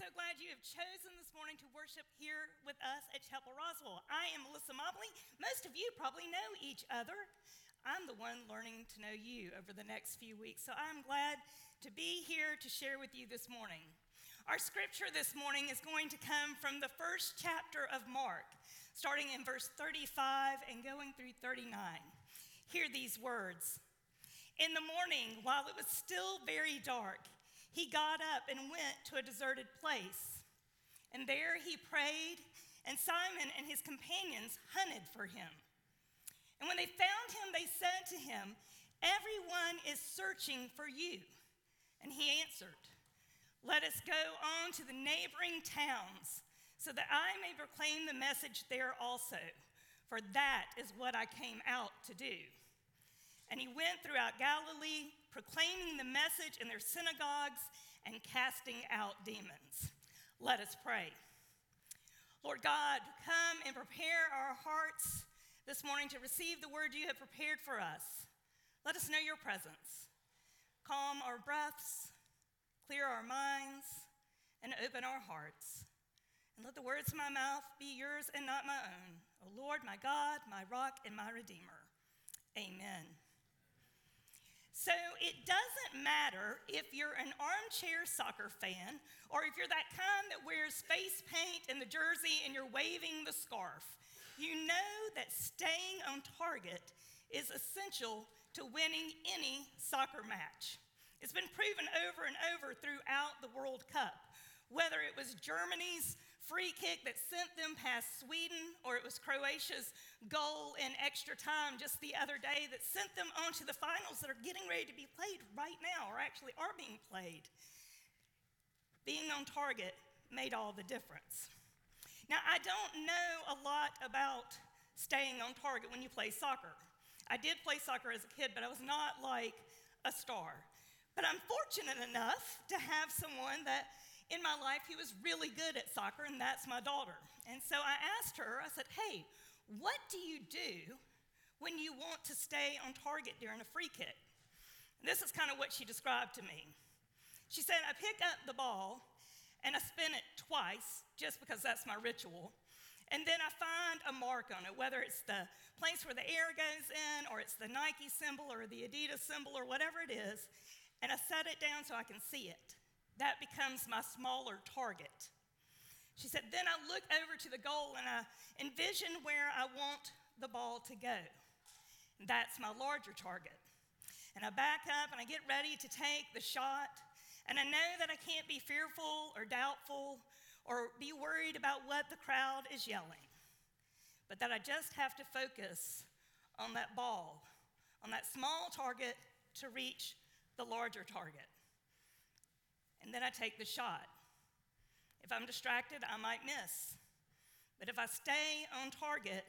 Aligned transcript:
so 0.00 0.08
glad 0.16 0.40
you 0.40 0.48
have 0.48 0.64
chosen 0.64 1.12
this 1.20 1.28
morning 1.36 1.60
to 1.60 1.68
worship 1.76 2.08
here 2.16 2.48
with 2.64 2.80
us 2.80 3.04
at 3.12 3.20
Chapel 3.20 3.52
Roswell. 3.52 4.00
I 4.08 4.32
am 4.32 4.48
Melissa 4.48 4.72
Mobley. 4.72 5.12
Most 5.36 5.68
of 5.68 5.76
you 5.76 5.92
probably 5.92 6.24
know 6.32 6.48
each 6.56 6.88
other. 6.88 7.28
I'm 7.84 8.08
the 8.08 8.16
one 8.16 8.48
learning 8.48 8.88
to 8.96 9.04
know 9.04 9.12
you 9.12 9.52
over 9.60 9.76
the 9.76 9.84
next 9.84 10.16
few 10.16 10.40
weeks, 10.40 10.64
so 10.64 10.72
I'm 10.72 11.04
glad 11.04 11.36
to 11.84 11.92
be 11.92 12.24
here 12.24 12.56
to 12.64 12.68
share 12.72 12.96
with 12.96 13.12
you 13.12 13.28
this 13.28 13.44
morning. 13.52 13.84
Our 14.48 14.56
scripture 14.56 15.12
this 15.12 15.36
morning 15.36 15.68
is 15.68 15.84
going 15.84 16.08
to 16.16 16.24
come 16.24 16.56
from 16.56 16.80
the 16.80 16.88
first 16.96 17.36
chapter 17.36 17.84
of 17.92 18.08
Mark, 18.08 18.48
starting 18.96 19.28
in 19.36 19.44
verse 19.44 19.68
35 19.76 20.64
and 20.72 20.80
going 20.80 21.12
through 21.12 21.36
39. 21.44 21.76
Hear 22.72 22.88
these 22.88 23.20
words 23.20 23.76
In 24.56 24.72
the 24.72 24.80
morning, 24.96 25.44
while 25.44 25.68
it 25.68 25.76
was 25.76 25.92
still 25.92 26.40
very 26.48 26.80
dark, 26.80 27.20
he 27.72 27.86
got 27.86 28.20
up 28.34 28.50
and 28.50 28.70
went 28.70 28.98
to 29.10 29.16
a 29.16 29.22
deserted 29.22 29.66
place. 29.80 30.42
And 31.12 31.26
there 31.26 31.58
he 31.58 31.76
prayed, 31.90 32.38
and 32.86 32.98
Simon 32.98 33.50
and 33.58 33.66
his 33.66 33.82
companions 33.82 34.58
hunted 34.74 35.02
for 35.14 35.26
him. 35.26 35.50
And 36.60 36.68
when 36.68 36.76
they 36.76 36.86
found 36.86 37.28
him, 37.32 37.50
they 37.50 37.66
said 37.66 38.06
to 38.14 38.18
him, 38.20 38.54
Everyone 39.00 39.80
is 39.88 39.98
searching 39.98 40.68
for 40.76 40.84
you. 40.84 41.24
And 42.02 42.12
he 42.12 42.40
answered, 42.44 42.84
Let 43.64 43.82
us 43.82 44.00
go 44.04 44.22
on 44.60 44.72
to 44.76 44.84
the 44.84 44.96
neighboring 44.96 45.64
towns, 45.64 46.44
so 46.76 46.92
that 46.92 47.08
I 47.08 47.36
may 47.40 47.56
proclaim 47.56 48.04
the 48.04 48.16
message 48.16 48.64
there 48.68 48.94
also, 49.00 49.40
for 50.08 50.18
that 50.32 50.72
is 50.76 50.92
what 50.96 51.16
I 51.16 51.24
came 51.24 51.64
out 51.66 51.92
to 52.08 52.14
do. 52.14 52.44
And 53.50 53.58
he 53.58 53.68
went 53.68 54.04
throughout 54.04 54.38
Galilee, 54.38 55.12
proclaiming 55.30 55.96
the 55.96 56.06
message 56.06 56.58
in 56.60 56.68
their 56.68 56.82
synagogues 56.82 57.62
and 58.06 58.18
casting 58.22 58.82
out 58.90 59.24
demons. 59.24 59.94
Let 60.40 60.60
us 60.60 60.76
pray. 60.84 61.14
Lord 62.42 62.62
God, 62.62 63.00
come 63.24 63.60
and 63.66 63.76
prepare 63.76 64.26
our 64.32 64.56
hearts 64.56 65.24
this 65.68 65.84
morning 65.84 66.08
to 66.10 66.18
receive 66.18 66.60
the 66.60 66.72
word 66.72 66.96
you 66.96 67.06
have 67.06 67.20
prepared 67.20 67.60
for 67.60 67.78
us. 67.78 68.26
Let 68.84 68.96
us 68.96 69.12
know 69.12 69.20
your 69.20 69.36
presence. 69.36 70.08
Calm 70.88 71.20
our 71.22 71.38
breaths, 71.38 72.10
clear 72.88 73.04
our 73.04 73.22
minds, 73.22 73.86
and 74.64 74.72
open 74.80 75.04
our 75.04 75.20
hearts. 75.20 75.84
And 76.56 76.64
let 76.64 76.74
the 76.74 76.82
words 76.82 77.12
of 77.12 77.20
my 77.20 77.28
mouth 77.28 77.62
be 77.78 77.92
yours 77.92 78.32
and 78.34 78.44
not 78.48 78.66
my 78.66 78.80
own. 78.88 79.20
O 79.44 79.52
Lord, 79.52 79.80
my 79.84 80.00
God, 80.02 80.40
my 80.48 80.64
rock, 80.72 80.96
and 81.04 81.14
my 81.14 81.30
redeemer. 81.30 81.84
Amen. 82.56 83.19
So 84.80 84.96
it 85.20 85.36
doesn't 85.44 86.00
matter 86.00 86.64
if 86.64 86.88
you're 86.96 87.12
an 87.20 87.36
armchair 87.36 88.08
soccer 88.08 88.48
fan 88.48 88.96
or 89.28 89.44
if 89.44 89.52
you're 89.52 89.68
that 89.68 89.92
kind 89.92 90.24
that 90.32 90.40
wears 90.40 90.80
face 90.88 91.20
paint 91.28 91.68
and 91.68 91.76
the 91.76 91.84
jersey 91.84 92.40
and 92.48 92.56
you're 92.56 92.72
waving 92.72 93.28
the 93.28 93.36
scarf. 93.36 93.84
You 94.40 94.56
know 94.64 94.96
that 95.20 95.36
staying 95.36 96.00
on 96.08 96.24
target 96.40 96.80
is 97.28 97.52
essential 97.52 98.24
to 98.56 98.64
winning 98.72 99.12
any 99.28 99.68
soccer 99.76 100.24
match. 100.24 100.80
It's 101.20 101.36
been 101.36 101.52
proven 101.52 101.84
over 102.08 102.24
and 102.24 102.40
over 102.56 102.72
throughout 102.72 103.36
the 103.44 103.52
World 103.52 103.84
Cup, 103.92 104.16
whether 104.72 105.04
it 105.04 105.12
was 105.12 105.36
Germany's 105.44 106.16
free 106.50 106.74
kick 106.74 107.06
that 107.06 107.14
sent 107.30 107.46
them 107.54 107.78
past 107.78 108.18
Sweden, 108.18 108.74
or 108.82 108.98
it 108.98 109.06
was 109.06 109.22
Croatia's 109.22 109.94
goal 110.26 110.74
in 110.82 110.90
extra 110.98 111.38
time 111.38 111.78
just 111.78 112.02
the 112.02 112.10
other 112.18 112.42
day 112.42 112.66
that 112.74 112.82
sent 112.82 113.14
them 113.14 113.30
on 113.46 113.54
to 113.54 113.62
the 113.62 113.78
finals 113.78 114.18
that 114.18 114.26
are 114.26 114.42
getting 114.42 114.66
ready 114.66 114.82
to 114.82 114.96
be 114.98 115.06
played 115.14 115.38
right 115.54 115.78
now, 115.78 116.10
or 116.10 116.18
actually 116.18 116.50
are 116.58 116.74
being 116.74 116.98
played. 117.06 117.46
Being 119.06 119.30
on 119.30 119.46
target 119.46 119.94
made 120.34 120.50
all 120.50 120.74
the 120.74 120.82
difference. 120.90 121.54
Now, 122.26 122.42
I 122.42 122.58
don't 122.66 123.06
know 123.06 123.30
a 123.54 123.56
lot 123.62 123.94
about 124.02 124.50
staying 124.98 125.38
on 125.38 125.54
target 125.62 125.86
when 125.94 126.02
you 126.02 126.10
play 126.10 126.34
soccer. 126.34 126.74
I 127.30 127.38
did 127.38 127.62
play 127.62 127.78
soccer 127.78 128.10
as 128.10 128.26
a 128.26 128.32
kid, 128.34 128.50
but 128.58 128.66
I 128.66 128.68
was 128.68 128.82
not 128.82 129.22
like 129.22 129.54
a 130.02 130.10
star. 130.10 130.58
But 131.14 131.22
I'm 131.30 131.38
fortunate 131.46 132.02
enough 132.10 132.58
to 132.70 132.76
have 132.78 133.10
someone 133.10 133.62
that 133.70 133.86
in 134.30 134.42
my 134.42 134.54
life 134.62 134.86
who 134.86 134.96
was 134.96 135.14
really 135.22 135.50
good 135.50 135.76
at 135.76 135.90
soccer, 135.90 136.22
and 136.26 136.40
that's 136.40 136.66
my 136.66 136.80
daughter. 136.80 137.18
And 137.50 137.58
so 137.60 137.76
I 137.76 137.98
asked 138.18 138.38
her, 138.38 138.62
I 138.62 138.70
said, 138.70 138.86
Hey, 138.94 139.26
what 139.66 139.98
do 140.10 140.18
you 140.18 140.38
do 140.46 140.94
when 141.58 141.78
you 141.78 141.92
want 141.92 142.22
to 142.26 142.34
stay 142.34 142.78
on 142.86 142.94
target 142.94 143.34
during 143.42 143.60
a 143.60 143.68
free 143.74 143.90
kick? 143.90 144.14
And 145.02 145.06
this 145.06 145.22
is 145.22 145.30
kind 145.30 145.50
of 145.50 145.58
what 145.58 145.72
she 145.72 145.84
described 145.84 146.34
to 146.38 146.42
me. 146.42 146.70
She 147.50 147.62
said, 147.62 147.82
I 147.82 147.94
pick 147.98 148.22
up 148.22 148.38
the 148.46 148.54
ball 148.54 149.02
and 149.66 149.74
I 149.74 149.80
spin 149.82 150.14
it 150.14 150.26
twice 150.38 151.02
just 151.18 151.42
because 151.42 151.60
that's 151.60 151.86
my 151.86 151.98
ritual. 151.98 152.54
And 153.10 153.26
then 153.26 153.42
I 153.42 153.50
find 153.58 153.98
a 154.06 154.14
mark 154.14 154.54
on 154.54 154.62
it, 154.62 154.78
whether 154.78 155.02
it's 155.02 155.26
the 155.26 155.50
place 155.82 156.06
where 156.06 156.14
the 156.14 156.22
air 156.30 156.54
goes 156.54 156.86
in, 156.94 157.26
or 157.26 157.42
it's 157.42 157.58
the 157.58 157.66
Nike 157.66 158.06
symbol, 158.06 158.46
or 158.46 158.70
the 158.70 158.86
Adidas 158.86 159.26
symbol, 159.26 159.50
or 159.58 159.66
whatever 159.66 159.98
it 159.98 160.14
is, 160.14 160.46
and 161.02 161.10
I 161.10 161.18
set 161.26 161.50
it 161.50 161.58
down 161.58 161.82
so 161.82 161.98
I 161.98 162.06
can 162.06 162.22
see 162.22 162.54
it 162.54 162.78
that 163.20 163.36
becomes 163.36 163.84
my 163.84 164.00
smaller 164.00 164.64
target. 164.64 165.12
She 166.16 166.26
said, 166.26 166.48
Then 166.48 166.64
I 166.64 166.80
look 166.88 167.04
over 167.12 167.36
to 167.36 167.50
the 167.52 167.60
goal 167.60 168.00
and 168.00 168.08
I 168.08 168.24
envision 168.56 169.20
where 169.22 169.52
I 169.52 169.68
want 169.76 170.16
the 170.40 170.48
ball 170.48 170.80
to 170.88 170.96
go. 170.96 171.20
That's 172.24 172.56
my 172.56 172.72
larger 172.72 173.12
target. 173.12 173.60
And 174.36 174.44
I 174.44 174.48
back 174.48 174.88
up 174.88 175.12
and 175.12 175.20
I 175.20 175.28
get 175.28 175.44
ready 175.44 175.76
to 175.76 175.88
take 175.88 176.32
the 176.32 176.40
shot. 176.40 176.96
And 177.48 177.60
I 177.60 177.64
know 177.64 177.88
that 178.00 178.08
I 178.08 178.16
can't 178.16 178.48
be 178.48 178.56
fearful 178.56 179.36
or 179.36 179.44
doubtful 179.44 180.16
or 180.64 180.96
be 180.96 181.12
worried 181.12 181.60
about 181.60 181.84
what 181.84 182.08
the 182.08 182.20
crowd 182.24 182.64
is 182.72 182.88
yelling, 182.88 183.24
but 184.28 184.40
that 184.40 184.52
I 184.52 184.58
just 184.58 184.96
have 184.96 185.16
to 185.16 185.24
focus 185.28 186.04
on 186.56 186.72
that 186.72 186.96
ball, 186.96 187.42
on 188.04 188.10
that 188.12 188.24
small 188.24 188.72
target 188.72 189.16
to 189.60 189.68
reach 189.74 190.16
the 190.56 190.64
larger 190.64 191.04
target 191.04 191.49
and 193.04 193.12
then 193.12 193.22
I 193.22 193.30
take 193.30 193.58
the 193.58 193.64
shot. 193.64 194.06
If 195.22 195.32
I'm 195.32 195.46
distracted, 195.46 195.98
I 196.02 196.16
might 196.20 196.40
miss. 196.44 196.94
But 197.78 197.88
if 197.88 197.98
I 197.98 198.06
stay 198.06 198.66
on 198.82 198.90
target, 198.90 199.44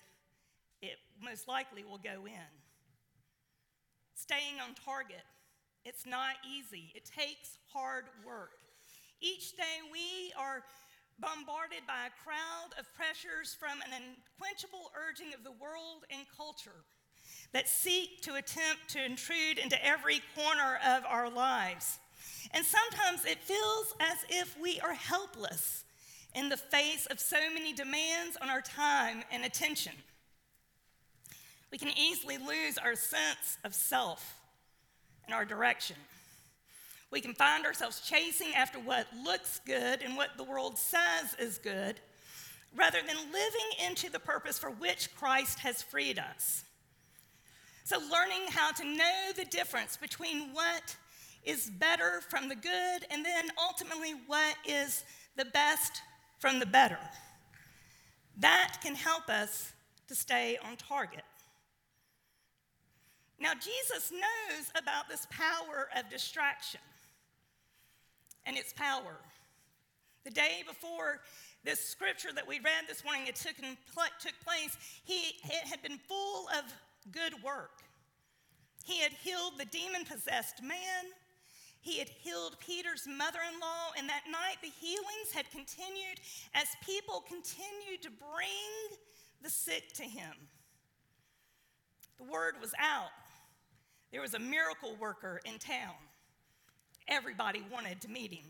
it 0.82 0.98
most 1.24 1.48
likely 1.48 1.84
will 1.84 2.00
go 2.00 2.26
in. 2.26 2.52
Staying 4.16 4.60
on 4.62 4.76
target, 4.86 5.24
it's 5.86 6.06
not 6.06 6.36
easy. 6.46 6.92
It 6.96 7.06
takes 7.06 7.58
hard 7.74 8.06
work. 8.26 8.52
Each 9.20 9.56
day 9.56 9.82
we 9.92 10.34
are 10.38 10.64
bombarded 11.20 11.86
by 11.88 12.08
a 12.08 12.24
crowd 12.24 12.74
of 12.80 12.92
pressures 12.94 13.56
from 13.58 13.82
an 13.86 13.94
unquenchable 13.94 14.92
urging 14.98 15.34
of 15.34 15.44
the 15.44 15.52
world 15.52 16.06
and 16.10 16.26
culture 16.36 16.86
that 17.54 17.68
seek 17.68 18.22
to 18.22 18.36
attempt 18.36 18.90
to 18.90 19.04
intrude 19.04 19.58
into 19.58 19.78
every 19.86 20.22
corner 20.36 20.80
of 20.86 21.04
our 21.06 21.30
lives. 21.30 22.00
And 22.54 22.66
sometimes 22.66 23.26
it 23.26 23.40
feels 23.40 23.94
as 24.00 24.18
if 24.30 24.60
we 24.60 24.80
are 24.82 24.94
helpless 24.94 25.84
in 26.34 26.50
the 26.50 26.58
face 26.58 27.06
of 27.08 27.20
so 27.20 27.38
many 27.54 27.74
demands 27.74 28.38
on 28.42 28.50
our 28.50 28.62
time 28.62 29.24
and 29.32 29.44
attention. 29.44 29.94
We 31.72 31.78
can 31.78 31.92
easily 31.98 32.38
lose 32.38 32.78
our 32.78 32.96
sense 32.96 33.58
of 33.64 33.74
self 33.74 34.36
and 35.26 35.34
our 35.34 35.46
direction. 35.46 35.96
We 37.12 37.22
can 37.22 37.34
find 37.34 37.66
ourselves 37.66 38.02
chasing 38.02 38.54
after 38.56 38.80
what 38.80 39.08
looks 39.24 39.60
good 39.66 40.02
and 40.02 40.16
what 40.16 40.38
the 40.38 40.44
world 40.44 40.78
says 40.78 41.36
is 41.40 41.58
good, 41.58 42.00
rather 42.76 43.00
than 43.06 43.18
living 43.18 43.88
into 43.90 44.10
the 44.10 44.20
purpose 44.20 44.58
for 44.58 44.70
which 44.70 45.14
Christ 45.16 45.60
has 45.60 45.82
freed 45.82 46.20
us. 46.20 46.64
So, 47.84 47.98
learning 47.98 48.48
how 48.50 48.72
to 48.72 48.86
know 48.86 49.32
the 49.36 49.46
difference 49.46 49.98
between 49.98 50.54
what 50.54 50.96
is 51.44 51.70
better 51.70 52.22
from 52.30 52.50
the 52.50 52.56
good, 52.56 53.06
and 53.10 53.26
then 53.26 53.46
ultimately 53.62 54.14
what 54.28 54.56
is 54.68 55.04
the 55.36 55.46
best 55.46 56.02
from 56.40 56.60
the 56.60 56.66
better. 56.66 57.00
That 58.38 58.78
can 58.82 58.96
help 58.96 59.30
us 59.30 59.74
to 60.08 60.16
stay 60.16 60.58
on 60.66 60.76
target. 60.78 61.24
Now, 63.40 63.54
Jesus 63.54 64.12
knows 64.12 64.72
about 64.76 65.10
this 65.10 65.26
power 65.32 65.90
of 65.98 66.10
distraction 66.10 66.82
and 68.46 68.56
its 68.56 68.74
power. 68.74 69.18
The 70.24 70.32
day 70.32 70.64
before 70.68 71.22
this 71.64 71.80
scripture 71.80 72.30
that 72.36 72.48
we 72.48 72.60
read 72.60 72.86
this 72.88 73.04
morning 73.04 73.28
it 73.28 73.36
took, 73.36 73.56
took 73.56 74.34
place, 74.46 74.78
he, 75.04 75.40
it 75.44 75.68
had 75.68 75.82
been 75.82 75.98
full 76.08 76.48
of 76.50 76.72
good 77.12 77.34
work. 77.44 77.82
He 78.84 79.00
had 79.00 79.12
healed 79.12 79.54
the 79.58 79.66
demon 79.66 80.06
possessed 80.06 80.62
man. 80.62 81.12
He 81.82 81.98
had 81.98 82.10
healed 82.10 82.58
Peter's 82.60 83.08
mother 83.08 83.40
in 83.52 83.60
law, 83.60 83.92
and 83.98 84.08
that 84.08 84.24
night 84.32 84.58
the 84.62 84.70
healings 84.70 85.32
had 85.34 85.50
continued 85.50 86.20
as 86.54 86.68
people 86.86 87.24
continued 87.28 88.04
to 88.04 88.10
bring 88.10 89.00
the 89.42 89.50
sick 89.50 89.92
to 89.94 90.04
him. 90.04 90.34
The 92.18 92.32
word 92.32 92.56
was 92.62 92.74
out. 92.80 93.10
There 94.12 94.22
was 94.22 94.36
a 94.36 94.40
miracle 94.40 94.96
worker 95.00 95.42
in 95.44 95.58
town. 95.58 95.96
Everybody 97.08 97.64
wanted 97.72 98.00
to 98.02 98.10
meet 98.10 98.32
him. 98.32 98.46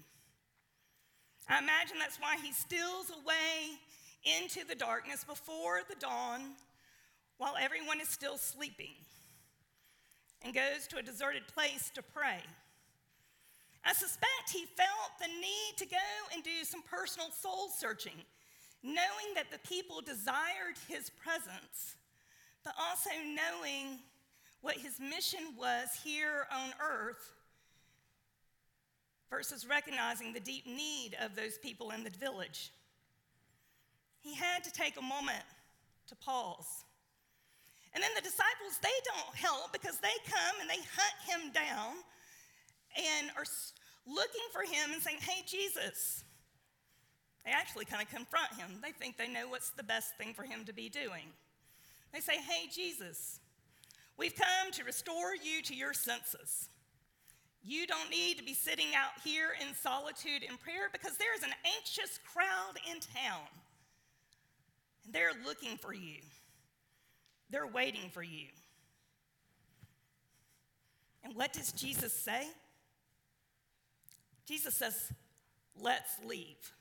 I 1.48 1.60
imagine 1.60 1.98
that's 2.00 2.20
why 2.20 2.36
he 2.44 2.52
steals 2.52 3.12
away 3.12 3.78
into 4.24 4.68
the 4.68 4.76
darkness 4.76 5.24
before 5.24 5.82
the 5.90 5.96
dawn 5.96 6.56
while 7.38 7.56
everyone 7.60 8.02
is 8.02 8.10
still 8.10 8.38
sleeping 8.38 8.94
and 10.44 10.54
goes 10.54 10.88
to 10.90 10.98
a 10.98 11.02
deserted 11.02 11.48
place 11.48 11.92
to 11.96 12.02
pray. 12.02 12.42
I 13.84 13.94
suspect 13.94 14.52
he 14.52 14.66
felt 14.66 15.18
the 15.20 15.28
need 15.28 15.78
to 15.78 15.86
go 15.86 15.98
and 16.34 16.44
do 16.44 16.64
some 16.64 16.84
personal 16.84 17.30
soul 17.32 17.70
searching, 17.76 18.24
knowing 18.84 19.34
that 19.36 19.52
the 19.52 19.60
people 19.68 20.02
desired 20.02 20.78
his 20.88 21.10
presence, 21.10 21.96
but 22.64 22.74
also 22.80 23.10
knowing 23.26 24.00
what 24.62 24.78
his 24.78 25.00
mission 25.00 25.56
was 25.58 25.90
here 26.04 26.46
on 26.52 26.70
earth 26.80 27.34
versus 29.32 29.66
recognizing 29.68 30.34
the 30.34 30.40
deep 30.40 30.68
need 30.68 31.16
of 31.20 31.36
those 31.36 31.58
people 31.58 31.92
in 31.92 32.04
the 32.04 32.10
village. 32.12 32.72
He 34.20 34.36
had 34.36 34.64
to 34.64 34.72
take 34.72 34.98
a 34.98 35.02
moment 35.02 35.44
to 36.08 36.16
pause. 36.18 36.84
And 37.94 38.04
then 38.04 38.12
the 38.16 38.22
disciples, 38.22 38.78
they 38.82 38.90
don't 39.04 39.36
help 39.36 39.74
because 39.74 40.00
they 40.00 40.14
come 40.30 40.62
and 40.62 40.70
they 40.70 40.80
hunt 40.96 41.18
him 41.26 41.52
down 41.52 41.96
and 42.98 43.32
are 43.38 43.46
looking 44.06 44.48
for 44.52 44.62
him 44.62 44.94
and 44.94 45.02
saying, 45.02 45.18
Hey, 45.22 45.44
Jesus. 45.46 46.24
They 47.46 47.52
actually 47.52 47.86
kind 47.86 48.04
of 48.04 48.10
confront 48.10 48.54
him. 48.54 48.70
They 48.84 48.92
think 48.92 49.18
they 49.18 49.28
know 49.28 49.48
what's 49.48 49.72
the 49.72 49.84
best 49.84 50.16
thing 50.18 50.34
for 50.34 50.44
him 50.44 50.64
to 50.66 50.74
be 50.74 50.90
doing. 50.90 51.34
They 52.14 52.20
say, 52.20 52.38
Hey, 52.38 52.70
Jesus, 52.74 53.40
we've 54.18 54.36
come 54.36 54.72
to 54.74 54.84
restore 54.84 55.36
you 55.36 55.62
to 55.64 55.76
your 55.76 55.94
senses. 55.94 56.70
You 57.64 57.86
don't 57.86 58.10
need 58.10 58.38
to 58.38 58.44
be 58.44 58.54
sitting 58.54 58.96
out 58.96 59.22
here 59.24 59.50
in 59.62 59.76
solitude 59.76 60.44
in 60.48 60.58
prayer 60.58 60.90
because 60.92 61.18
there's 61.18 61.44
an 61.44 61.54
anxious 61.78 62.20
crowd 62.34 62.74
in 62.92 63.00
town. 63.00 63.46
And 65.06 65.14
they're 65.14 65.32
looking 65.46 65.78
for 65.78 65.94
you, 65.94 66.18
they're 67.50 67.68
waiting 67.68 68.10
for 68.12 68.24
you. 68.24 68.48
And 71.24 71.36
what 71.36 71.54
does 71.54 71.72
Jesus 71.72 72.14
say? 72.14 72.48
Jesus 74.52 74.76
says, 74.76 75.14
Let's 75.80 76.18
leave. 76.26 76.74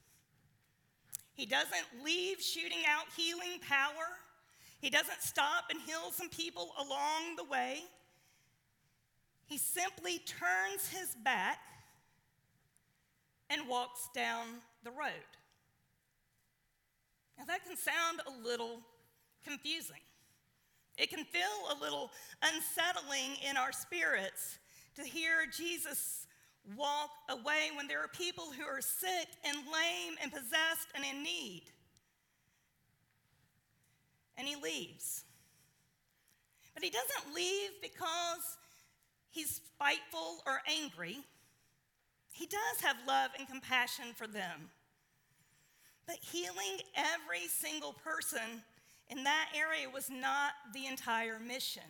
He 1.34 1.46
doesn't 1.46 2.04
leave 2.04 2.40
shooting 2.40 2.80
out 2.88 3.04
healing 3.16 3.60
power. 3.66 4.08
He 4.80 4.90
doesn't 4.90 5.22
stop 5.22 5.66
and 5.70 5.80
heal 5.86 6.10
some 6.10 6.28
people 6.30 6.72
along 6.80 7.36
the 7.36 7.44
way. 7.44 7.82
He 9.46 9.56
simply 9.56 10.18
turns 10.26 10.88
his 10.88 11.14
back 11.22 11.58
and 13.48 13.68
walks 13.68 14.08
down 14.16 14.46
the 14.82 14.90
road. 14.90 15.30
Now, 17.38 17.44
that 17.44 17.64
can 17.64 17.76
sound 17.76 18.20
a 18.26 18.48
little 18.48 18.80
confusing. 19.44 20.02
It 20.98 21.08
can 21.08 21.24
feel 21.24 21.42
a 21.70 21.80
little 21.80 22.10
unsettling 22.42 23.36
in 23.48 23.56
our 23.56 23.70
spirits 23.70 24.58
to 24.96 25.02
hear 25.02 25.46
Jesus 25.56 26.26
walk 26.76 27.10
away 27.28 27.70
when 27.74 27.88
there 27.88 28.02
are 28.02 28.08
people 28.08 28.46
who 28.56 28.64
are 28.64 28.80
sick 28.80 29.28
and 29.44 29.56
lame 29.56 30.16
and 30.22 30.30
possessed 30.30 30.88
and 30.94 31.04
in 31.04 31.22
need. 31.22 31.64
And 34.36 34.46
he 34.46 34.56
leaves. 34.56 35.24
But 36.74 36.84
he 36.84 36.90
doesn't 36.90 37.34
leave 37.34 37.70
because 37.82 38.56
he's 39.30 39.60
spiteful 39.74 40.42
or 40.46 40.62
angry. 40.68 41.18
He 42.32 42.46
does 42.46 42.80
have 42.82 42.96
love 43.06 43.30
and 43.38 43.48
compassion 43.48 44.06
for 44.14 44.26
them. 44.26 44.70
But 46.06 46.16
healing 46.22 46.80
every 46.96 47.46
single 47.48 47.92
person 47.92 48.62
in 49.08 49.24
that 49.24 49.48
area 49.54 49.88
was 49.92 50.08
not 50.08 50.52
the 50.72 50.86
entire 50.86 51.38
mission. 51.38 51.82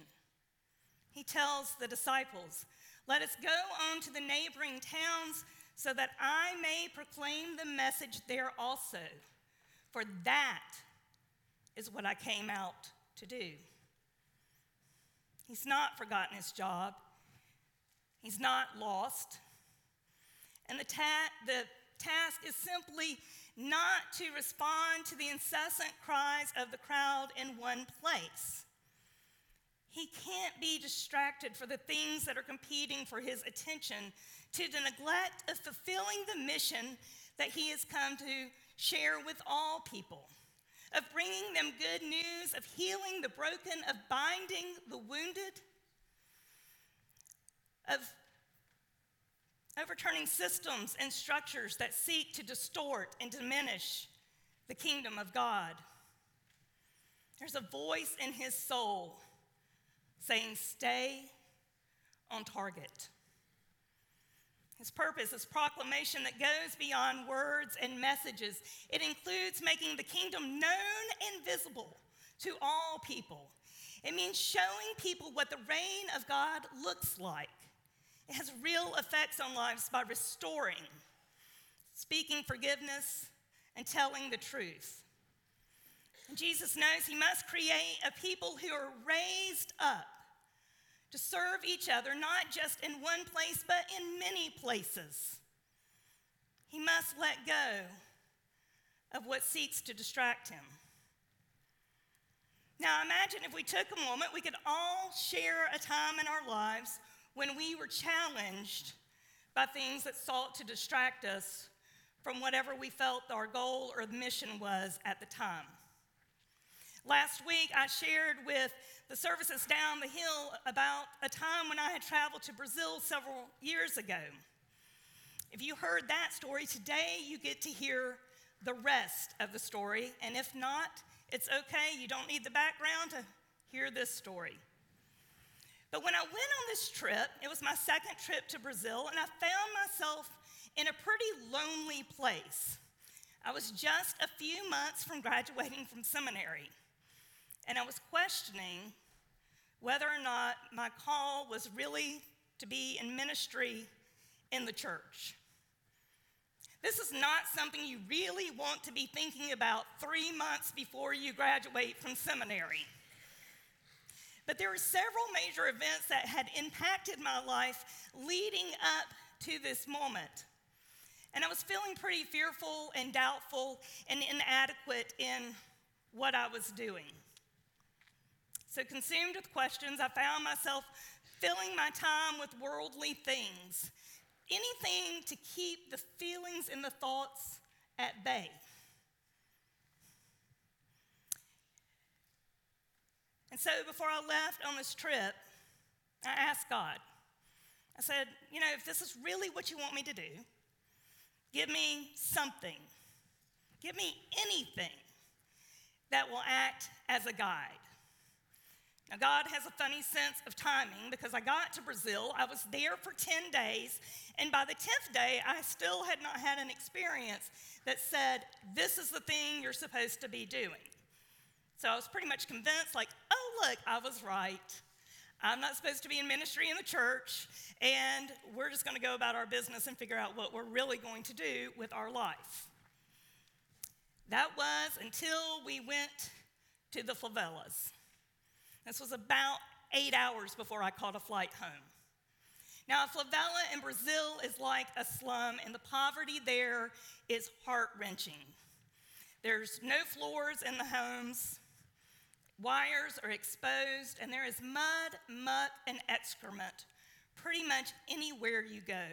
He 1.11 1.22
tells 1.22 1.75
the 1.81 1.88
disciples, 1.88 2.67
let 3.10 3.22
us 3.22 3.36
go 3.42 3.48
on 3.90 4.00
to 4.00 4.12
the 4.12 4.20
neighboring 4.20 4.78
towns 4.78 5.44
so 5.74 5.92
that 5.92 6.10
I 6.20 6.54
may 6.62 6.86
proclaim 6.94 7.56
the 7.56 7.68
message 7.68 8.20
there 8.28 8.52
also. 8.56 9.00
For 9.90 10.04
that 10.22 10.76
is 11.74 11.92
what 11.92 12.06
I 12.06 12.14
came 12.14 12.48
out 12.48 12.88
to 13.16 13.26
do. 13.26 13.50
He's 15.48 15.66
not 15.66 15.98
forgotten 15.98 16.36
his 16.36 16.52
job, 16.52 16.94
he's 18.22 18.38
not 18.38 18.66
lost. 18.78 19.38
And 20.68 20.78
the, 20.78 20.84
ta- 20.84 21.32
the 21.46 21.64
task 21.98 22.42
is 22.46 22.54
simply 22.54 23.18
not 23.56 24.12
to 24.18 24.24
respond 24.36 25.04
to 25.06 25.18
the 25.18 25.28
incessant 25.30 25.90
cries 26.06 26.52
of 26.56 26.70
the 26.70 26.78
crowd 26.78 27.30
in 27.34 27.58
one 27.58 27.88
place. 28.00 28.66
He 29.90 30.06
can't 30.06 30.60
be 30.60 30.78
distracted 30.78 31.56
for 31.56 31.66
the 31.66 31.76
things 31.76 32.25
that 32.25 32.38
are 32.38 32.42
competing 32.42 33.04
for 33.04 33.20
his 33.20 33.42
attention 33.42 34.12
to 34.52 34.62
the 34.70 34.78
neglect 34.84 35.50
of 35.50 35.58
fulfilling 35.58 36.25
the 36.32 36.44
mission 36.44 36.96
that 37.38 37.48
he 37.48 37.70
has 37.70 37.84
come 37.84 38.16
to 38.16 38.24
share 38.76 39.19
with 39.26 39.41
all 39.46 39.81
people, 39.81 40.29
of 40.96 41.03
bringing 41.12 41.53
them 41.55 41.72
good 41.79 42.06
news, 42.06 42.55
of 42.56 42.65
healing 42.65 43.20
the 43.20 43.29
broken, 43.31 43.82
of 43.88 43.96
binding 44.08 44.67
the 44.88 44.98
wounded, 44.98 45.60
of 47.88 47.98
overturning 49.81 50.26
systems 50.26 50.96
and 51.00 51.12
structures 51.12 51.76
that 51.76 51.94
seek 51.94 52.32
to 52.32 52.44
distort 52.44 53.17
and 53.20 53.31
diminish 53.31 54.08
the 54.69 54.74
kingdom 54.74 55.19
of 55.19 55.32
God. 55.32 55.74
There's 57.38 57.56
a 57.56 57.60
voice 57.60 58.15
in 58.24 58.32
his 58.32 58.55
soul 58.55 59.19
saying, 60.20 60.55
Stay 60.55 61.24
on 62.31 62.44
target. 62.44 63.08
His 64.79 64.91
purpose 64.91 65.34
is 65.34 65.44
proclamation 65.44 66.22
that 66.24 66.39
goes 66.39 66.74
beyond 66.79 67.29
words 67.29 67.77
and 67.82 68.00
messages. 68.00 68.62
It 68.89 69.03
includes 69.03 69.62
making 69.62 69.98
the 69.98 70.03
kingdom 70.03 70.58
known 70.58 71.06
and 71.34 71.44
visible 71.44 71.98
to 72.41 72.53
all 72.62 72.98
people. 73.05 73.50
It 74.03 74.15
means 74.15 74.39
showing 74.39 74.94
people 74.96 75.32
what 75.34 75.50
the 75.50 75.58
reign 75.69 76.06
of 76.17 76.27
God 76.27 76.62
looks 76.82 77.19
like. 77.19 77.48
It 78.31 78.36
has 78.36 78.53
real 78.62 78.94
effects 78.98 79.39
on 79.39 79.55
lives 79.55 79.91
by 79.93 80.03
restoring, 80.08 80.89
speaking 81.93 82.43
forgiveness, 82.46 83.27
and 83.77 83.86
telling 83.86 84.31
the 84.31 84.39
truth. 84.39 85.03
Jesus 86.34 86.77
knows 86.77 87.06
he 87.06 87.15
must 87.15 87.46
create 87.49 87.99
a 88.06 88.20
people 88.20 88.56
who 88.60 88.72
are 88.72 88.93
raised 89.06 89.72
up 89.79 90.06
to 91.10 91.19
serve 91.19 91.65
each 91.67 91.89
other, 91.89 92.10
not 92.15 92.51
just 92.51 92.82
in 92.84 92.93
one 93.01 93.25
place, 93.25 93.65
but 93.67 93.84
in 93.99 94.19
many 94.19 94.51
places. 94.51 95.37
He 96.69 96.79
must 96.79 97.19
let 97.19 97.46
go 97.46 99.19
of 99.19 99.27
what 99.27 99.43
seeks 99.43 99.81
to 99.82 99.94
distract 99.94 100.49
him. 100.51 100.63
Now, 102.79 103.03
imagine 103.05 103.41
if 103.44 103.55
we 103.55 103.63
took 103.63 103.87
a 103.94 104.08
moment, 104.08 104.31
we 104.32 104.41
could 104.41 104.55
all 104.65 105.10
share 105.13 105.67
a 105.75 105.79
time 105.79 106.19
in 106.20 106.27
our 106.27 106.49
lives 106.49 106.99
when 107.34 107.56
we 107.56 107.75
were 107.75 107.89
challenged 107.89 108.93
by 109.55 109.67
things 109.67 110.05
that 110.05 110.17
sought 110.17 110.55
to 110.55 110.65
distract 110.65 111.25
us 111.25 111.69
from 112.22 112.41
whatever 112.41 112.75
we 112.75 112.89
felt 112.89 113.22
our 113.31 113.46
goal 113.46 113.93
or 113.96 114.06
mission 114.06 114.49
was 114.60 114.99
at 115.05 115.19
the 115.20 115.27
time. 115.27 115.67
Last 117.10 117.44
week, 117.44 117.72
I 117.76 117.88
shared 117.88 118.36
with 118.46 118.70
the 119.08 119.17
services 119.17 119.67
down 119.67 119.98
the 119.98 120.06
hill 120.06 120.52
about 120.64 121.06
a 121.24 121.29
time 121.29 121.69
when 121.69 121.76
I 121.76 121.90
had 121.90 122.02
traveled 122.02 122.43
to 122.43 122.52
Brazil 122.52 123.00
several 123.00 123.48
years 123.60 123.98
ago. 123.98 124.20
If 125.50 125.60
you 125.60 125.74
heard 125.74 126.05
that 126.06 126.29
story, 126.32 126.67
today 126.67 127.19
you 127.26 127.36
get 127.36 127.62
to 127.62 127.69
hear 127.69 128.19
the 128.62 128.74
rest 128.74 129.34
of 129.40 129.52
the 129.52 129.58
story. 129.58 130.12
And 130.22 130.36
if 130.36 130.55
not, 130.55 131.02
it's 131.32 131.48
okay. 131.48 131.98
You 132.00 132.06
don't 132.06 132.29
need 132.29 132.44
the 132.44 132.50
background 132.50 133.10
to 133.10 133.24
hear 133.72 133.90
this 133.90 134.10
story. 134.14 134.56
But 135.90 136.05
when 136.05 136.14
I 136.14 136.20
went 136.20 136.31
on 136.31 136.64
this 136.69 136.90
trip, 136.90 137.26
it 137.43 137.50
was 137.50 137.60
my 137.60 137.74
second 137.74 138.14
trip 138.24 138.46
to 138.50 138.60
Brazil, 138.60 139.08
and 139.10 139.19
I 139.19 139.26
found 139.44 139.70
myself 139.82 140.31
in 140.76 140.86
a 140.86 140.93
pretty 141.02 141.50
lonely 141.50 142.05
place. 142.05 142.79
I 143.44 143.50
was 143.50 143.72
just 143.72 144.14
a 144.22 144.29
few 144.38 144.70
months 144.70 145.02
from 145.02 145.20
graduating 145.20 145.86
from 145.86 146.05
seminary 146.05 146.70
and 147.67 147.79
I 147.79 147.84
was 147.84 148.00
questioning 148.10 148.93
whether 149.81 150.06
or 150.06 150.22
not 150.22 150.56
my 150.74 150.88
call 151.05 151.46
was 151.50 151.70
really 151.74 152.20
to 152.58 152.67
be 152.67 152.98
in 153.02 153.17
ministry 153.17 153.86
in 154.52 154.67
the 154.67 154.72
church. 154.72 155.36
This 156.82 156.98
is 156.98 157.12
not 157.12 157.46
something 157.55 157.81
you 157.84 157.98
really 158.08 158.50
want 158.58 158.82
to 158.84 158.93
be 158.93 159.08
thinking 159.14 159.52
about 159.52 159.84
three 159.98 160.32
months 160.36 160.72
before 160.74 161.12
you 161.12 161.32
graduate 161.32 161.98
from 161.98 162.14
seminary. 162.14 162.86
But 164.46 164.58
there 164.58 164.70
were 164.70 164.79
several 164.79 165.24
major 165.32 165.69
events 165.69 166.06
that 166.08 166.26
had 166.26 166.46
impacted 166.58 167.20
my 167.22 167.44
life 167.46 167.84
leading 168.26 168.67
up 168.82 169.06
to 169.44 169.62
this 169.62 169.86
moment. 169.86 170.46
And 171.34 171.44
I 171.44 171.48
was 171.48 171.62
feeling 171.62 171.94
pretty 171.94 172.24
fearful 172.24 172.90
and 172.96 173.12
doubtful 173.12 173.81
and 174.08 174.20
inadequate 174.20 175.14
in 175.19 175.55
what 176.12 176.34
I 176.34 176.48
was 176.48 176.72
doing. 176.72 177.12
So, 178.70 178.84
consumed 178.84 179.34
with 179.34 179.53
questions, 179.53 179.98
I 180.00 180.06
found 180.06 180.44
myself 180.44 180.84
filling 181.41 181.74
my 181.74 181.91
time 181.91 182.39
with 182.39 182.50
worldly 182.62 183.15
things, 183.15 183.91
anything 184.48 185.24
to 185.27 185.36
keep 185.36 185.91
the 185.91 185.98
feelings 186.19 186.70
and 186.72 186.84
the 186.84 186.91
thoughts 186.91 187.58
at 187.98 188.24
bay. 188.24 188.48
And 193.50 193.58
so, 193.58 193.72
before 193.89 194.06
I 194.06 194.24
left 194.24 194.65
on 194.65 194.77
this 194.77 194.94
trip, 194.94 195.34
I 196.24 196.31
asked 196.31 196.70
God, 196.70 196.98
I 197.98 198.03
said, 198.03 198.29
you 198.53 198.60
know, 198.60 198.69
if 198.77 198.84
this 198.84 199.03
is 199.03 199.17
really 199.24 199.50
what 199.50 199.72
you 199.72 199.79
want 199.79 199.94
me 199.94 200.05
to 200.05 200.15
do, 200.15 200.31
give 201.53 201.69
me 201.69 202.12
something. 202.15 202.79
Give 203.82 203.96
me 203.96 204.15
anything 204.46 204.94
that 206.12 206.31
will 206.31 206.43
act 206.46 206.89
as 207.08 207.27
a 207.27 207.32
guide. 207.32 207.81
Now, 209.10 209.17
God 209.17 209.46
has 209.52 209.67
a 209.67 209.72
funny 209.72 210.02
sense 210.02 210.36
of 210.46 210.55
timing 210.55 211.10
because 211.10 211.34
I 211.34 211.40
got 211.40 211.72
to 211.72 211.82
Brazil. 211.82 212.32
I 212.38 212.44
was 212.44 212.64
there 212.70 212.96
for 212.96 213.12
10 213.12 213.50
days, 213.50 213.98
and 214.38 214.52
by 214.52 214.64
the 214.64 214.74
10th 214.74 215.12
day, 215.12 215.40
I 215.44 215.62
still 215.62 216.05
had 216.05 216.22
not 216.22 216.38
had 216.38 216.58
an 216.58 216.70
experience 216.70 217.50
that 217.86 217.98
said, 217.98 218.43
This 218.76 218.98
is 218.98 219.10
the 219.10 219.20
thing 219.20 219.62
you're 219.62 219.72
supposed 219.72 220.20
to 220.20 220.29
be 220.29 220.46
doing. 220.46 220.86
So 221.76 221.88
I 221.88 221.96
was 221.96 222.06
pretty 222.06 222.29
much 222.29 222.46
convinced, 222.46 222.94
like, 222.94 223.08
oh, 223.32 223.67
look, 223.67 223.79
I 223.86 223.98
was 223.98 224.22
right. 224.22 224.82
I'm 225.43 225.60
not 225.60 225.74
supposed 225.74 226.02
to 226.02 226.08
be 226.08 226.19
in 226.19 226.29
ministry 226.29 226.69
in 226.70 226.76
the 226.76 226.82
church, 226.82 227.48
and 227.81 228.31
we're 228.55 228.70
just 228.70 228.84
going 228.84 228.94
to 228.94 229.02
go 229.02 229.14
about 229.14 229.34
our 229.34 229.46
business 229.46 229.86
and 229.86 229.96
figure 229.96 230.17
out 230.17 230.36
what 230.36 230.52
we're 230.52 230.64
really 230.64 230.98
going 230.98 231.22
to 231.24 231.34
do 231.34 231.70
with 231.79 231.93
our 231.94 232.12
life. 232.12 232.69
That 234.29 234.50
was 234.56 234.98
until 235.02 235.64
we 235.64 235.81
went 235.81 236.31
to 236.93 237.02
the 237.02 237.14
favelas. 237.14 237.90
This 238.87 239.01
was 239.01 239.13
about 239.13 239.58
eight 239.93 240.15
hours 240.15 240.55
before 240.55 240.82
I 240.82 240.91
caught 240.91 241.17
a 241.17 241.20
flight 241.20 241.51
home. 241.60 241.82
Now, 242.89 243.05
a 243.05 243.08
favela 243.08 243.75
in 243.75 243.81
Brazil 243.81 244.41
is 244.44 244.58
like 244.58 244.87
a 244.96 245.05
slum, 245.05 245.56
and 245.65 245.75
the 245.75 245.79
poverty 245.79 246.41
there 246.44 246.91
is 247.29 247.51
heart 247.65 247.91
wrenching. 248.01 248.46
There's 249.43 249.81
no 249.82 249.96
floors 250.06 250.63
in 250.67 250.77
the 250.77 250.84
homes, 250.84 251.60
wires 252.60 253.19
are 253.22 253.31
exposed, 253.31 254.19
and 254.20 254.32
there 254.32 254.44
is 254.44 254.56
mud, 254.63 255.13
muck, 255.29 255.70
and 255.87 255.99
excrement 256.08 256.84
pretty 257.34 257.65
much 257.67 257.93
anywhere 258.10 258.63
you 258.63 258.81
go. 258.87 259.05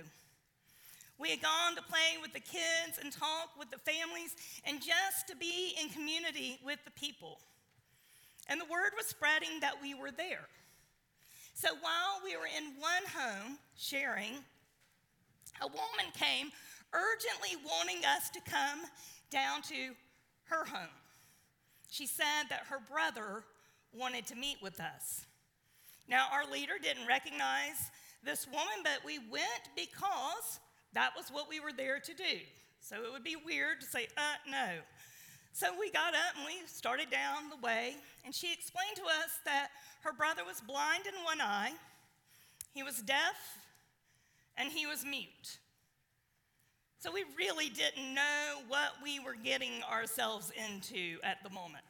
We 1.19 1.29
had 1.31 1.41
gone 1.41 1.75
to 1.75 1.81
play 1.81 2.17
with 2.21 2.33
the 2.33 2.39
kids 2.39 2.99
and 3.01 3.11
talk 3.11 3.49
with 3.57 3.69
the 3.71 3.79
families 3.79 4.35
and 4.65 4.79
just 4.81 5.27
to 5.29 5.35
be 5.35 5.75
in 5.81 5.89
community 5.89 6.59
with 6.63 6.79
the 6.85 6.91
people. 6.91 7.39
And 8.49 8.59
the 8.59 8.65
word 8.65 8.91
was 8.95 9.07
spreading 9.07 9.59
that 9.61 9.81
we 9.81 9.93
were 9.93 10.11
there. 10.11 10.47
So 11.53 11.69
while 11.81 12.21
we 12.23 12.35
were 12.35 12.45
in 12.45 12.79
one 12.79 13.03
home 13.13 13.57
sharing, 13.75 14.33
a 15.61 15.67
woman 15.67 16.13
came 16.13 16.51
urgently 16.93 17.61
wanting 17.65 18.05
us 18.05 18.29
to 18.29 18.39
come 18.41 18.81
down 19.29 19.61
to 19.63 19.95
her 20.45 20.65
home. 20.65 21.01
She 21.89 22.05
said 22.05 22.43
that 22.49 22.67
her 22.69 22.79
brother 22.79 23.43
wanted 23.93 24.27
to 24.27 24.35
meet 24.35 24.57
with 24.61 24.79
us. 24.79 25.25
Now, 26.07 26.27
our 26.31 26.49
leader 26.49 26.73
didn't 26.81 27.07
recognize 27.07 27.91
this 28.23 28.45
woman, 28.47 28.83
but 28.83 28.99
we 29.05 29.19
went 29.19 29.69
because 29.75 30.59
that 30.93 31.11
was 31.17 31.29
what 31.29 31.49
we 31.49 31.59
were 31.59 31.73
there 31.73 31.99
to 31.99 32.13
do. 32.13 32.39
So 32.79 33.03
it 33.03 33.11
would 33.11 33.23
be 33.23 33.35
weird 33.35 33.81
to 33.81 33.87
say, 33.87 34.07
uh, 34.17 34.49
no. 34.49 34.79
So 35.57 35.69
we 35.79 35.89
got 35.89 36.13
up 36.13 36.37
and 36.37 36.45
we 36.45 36.53
started 36.67 37.09
down 37.09 37.49
the 37.49 37.57
way, 37.65 37.95
and 38.23 38.35
she 38.35 38.53
explained 38.53 38.95
to 38.97 39.01
us 39.01 39.41
that 39.45 39.69
her 40.03 40.13
brother 40.13 40.43
was 40.45 40.61
blind 40.61 41.07
in 41.07 41.15
one 41.23 41.41
eye, 41.41 41.71
he 42.75 42.83
was 42.83 43.01
deaf, 43.01 43.57
and 44.55 44.71
he 44.71 44.85
was 44.85 45.03
mute. 45.03 45.57
So 46.99 47.11
we 47.11 47.23
really 47.35 47.69
didn't 47.69 48.13
know 48.13 48.61
what 48.67 49.01
we 49.03 49.19
were 49.19 49.33
getting 49.33 49.81
ourselves 49.91 50.51
into 50.51 51.17
at 51.23 51.41
the 51.41 51.49
moment. 51.49 51.85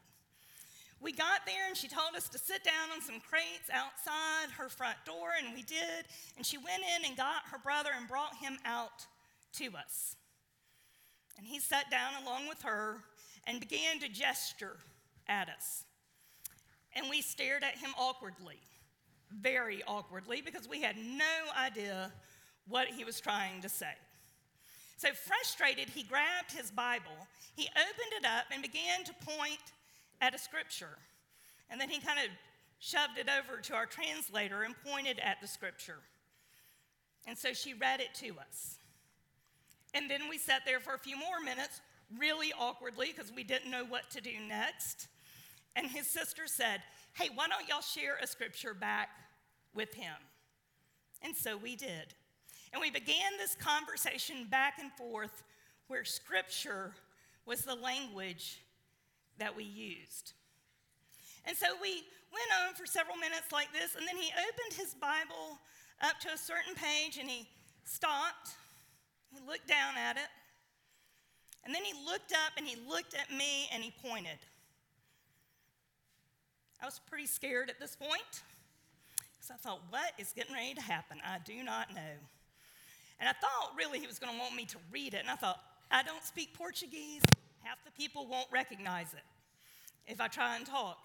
We 1.02 1.12
got 1.12 1.46
there 1.46 1.68
and 1.68 1.76
she 1.76 1.90
told 1.90 2.16
us 2.16 2.30
to 2.30 2.38
sit 2.38 2.64
down 2.64 2.96
on 2.96 3.02
some 3.02 3.20
crates 3.20 3.70
outside 3.70 4.50
her 4.58 4.70
front 4.70 4.96
door, 5.06 5.32
and 5.44 5.54
we 5.54 5.64
did. 5.64 6.08
And 6.38 6.46
she 6.46 6.58
went 6.58 6.84
in 6.96 7.06
and 7.06 7.18
got 7.18 7.44
her 7.52 7.60
brother 7.60 7.90
and 7.98 8.08
brought 8.08 8.38
him 8.38 8.60
out 8.64 9.06
to 9.58 9.66
us. 9.78 10.16
And 11.38 11.46
he 11.46 11.60
sat 11.60 11.92
down 11.92 12.24
along 12.24 12.48
with 12.48 12.62
her 12.62 13.04
and 13.48 13.60
began 13.60 14.00
to 14.02 14.10
gesture 14.10 14.78
at 15.28 15.50
us. 15.50 15.86
And 16.94 17.10
we 17.10 17.22
stared 17.22 17.64
at 17.64 17.76
him 17.76 17.92
awkwardly, 17.98 18.60
very 19.32 19.82
awkwardly, 19.88 20.42
because 20.42 20.68
we 20.68 20.82
had 20.82 20.98
no 20.98 21.24
idea 21.58 22.12
what 22.68 22.88
he 22.88 23.04
was 23.04 23.20
trying 23.20 23.62
to 23.62 23.70
say. 23.70 23.94
So 24.98 25.10
frustrated, 25.14 25.90
he 25.90 26.04
grabbed 26.04 26.52
his 26.52 26.72
Bible, 26.72 27.28
he 27.56 27.70
opened 27.70 28.14
it 28.20 28.26
up, 28.26 28.46
and 28.52 28.62
began 28.62 29.04
to 29.06 29.14
point 29.26 29.74
at 30.22 30.36
a 30.36 30.40
scripture. 30.40 30.98
And 31.70 31.80
then 31.80 31.90
he 31.90 32.00
kind 32.00 32.20
of 32.20 32.26
shoved 32.80 33.18
it 33.18 33.28
over 33.30 33.62
to 33.62 33.74
our 33.76 33.86
translator 33.86 34.64
and 34.64 34.76
pointed 34.86 35.20
at 35.20 35.38
the 35.42 35.48
scripture. 35.48 36.00
And 37.28 37.38
so 37.38 37.54
she 37.54 37.74
read 37.74 38.00
it 38.00 38.14
to 38.16 38.30
us. 38.40 38.78
And 39.94 40.10
then 40.10 40.22
we 40.30 40.38
sat 40.38 40.64
there 40.66 40.80
for 40.80 40.94
a 40.94 41.00
few 41.00 41.18
more 41.18 41.40
minutes 41.44 41.82
really 42.18 42.54
awkwardly 42.58 43.14
because 43.16 43.32
we 43.32 43.44
didn't 43.44 43.72
know 43.72 43.86
what 43.86 44.10
to 44.12 44.22
do 44.22 44.32
next. 44.48 45.08
And 45.76 45.88
his 45.88 46.08
sister 46.08 46.44
said, 46.46 46.82
Hey, 47.14 47.30
why 47.34 47.48
don't 47.48 47.68
y'all 47.68 47.82
share 47.82 48.18
a 48.22 48.28
scripture 48.28 48.74
back 48.74 49.10
with 49.74 49.94
him? 49.94 50.14
And 51.24 51.36
so 51.36 51.58
we 51.58 51.76
did. 51.76 52.14
And 52.74 52.82
we 52.82 52.92
began 52.92 53.38
this 53.38 53.56
conversation 53.56 54.48
back 54.50 54.76
and 54.80 54.92
forth 54.94 55.44
where 55.88 56.04
scripture 56.04 56.94
was 57.46 57.62
the 57.62 57.76
language 57.76 58.62
that 59.40 59.56
we 59.56 59.64
used. 59.64 60.34
And 61.46 61.56
so 61.56 61.68
we 61.82 62.04
went 62.32 62.52
on 62.62 62.76
for 62.76 62.86
several 62.86 63.16
minutes 63.16 63.52
like 63.52 63.72
this, 63.72 63.96
and 63.96 64.06
then 64.08 64.18
he 64.18 64.30
opened 64.32 64.74
his 64.78 64.94
Bible 64.96 65.58
up 66.02 66.20
to 66.22 66.30
a 66.30 66.38
certain 66.38 66.76
page 66.76 67.18
and 67.18 67.30
he 67.30 67.48
stopped. 67.86 68.56
He 69.32 69.40
looked 69.48 69.68
down 69.68 69.96
at 69.98 70.18
it. 70.18 70.30
And 71.68 71.76
then 71.76 71.84
he 71.84 71.92
looked 72.06 72.32
up 72.32 72.54
and 72.56 72.66
he 72.66 72.78
looked 72.88 73.14
at 73.14 73.30
me 73.30 73.68
and 73.74 73.84
he 73.84 73.92
pointed. 74.02 74.40
I 76.82 76.86
was 76.86 77.02
pretty 77.10 77.26
scared 77.26 77.70
at 77.70 77.78
this 77.78 77.94
point. 77.94 78.42
So 79.42 79.54
I 79.54 79.58
thought, 79.58 79.82
what 79.90 80.14
is 80.18 80.32
getting 80.32 80.54
ready 80.56 80.74
to 80.76 80.82
happen? 80.82 81.18
I 81.26 81.40
do 81.44 81.62
not 81.64 81.94
know. 81.94 82.16
And 83.20 83.28
I 83.28 83.34
thought 83.34 83.74
really 83.78 84.00
he 84.00 84.08
was 84.08 84.18
going 84.18 84.32
to 84.32 84.40
want 84.40 84.56
me 84.56 84.64
to 84.64 84.78
read 84.94 85.14
it. 85.14 85.20
And 85.20 85.30
I 85.30 85.36
thought, 85.36 85.60
I 85.92 86.04
don't 86.04 86.24
speak 86.24 86.54
Portuguese. 86.54 87.24
Half 87.64 87.84
the 87.84 87.92
people 87.92 88.28
won't 88.28 88.48
recognize 88.50 89.14
it 89.14 89.26
if 90.08 90.22
I 90.22 90.30
try 90.30 90.56
and 90.56 90.66
talk. 90.66 91.00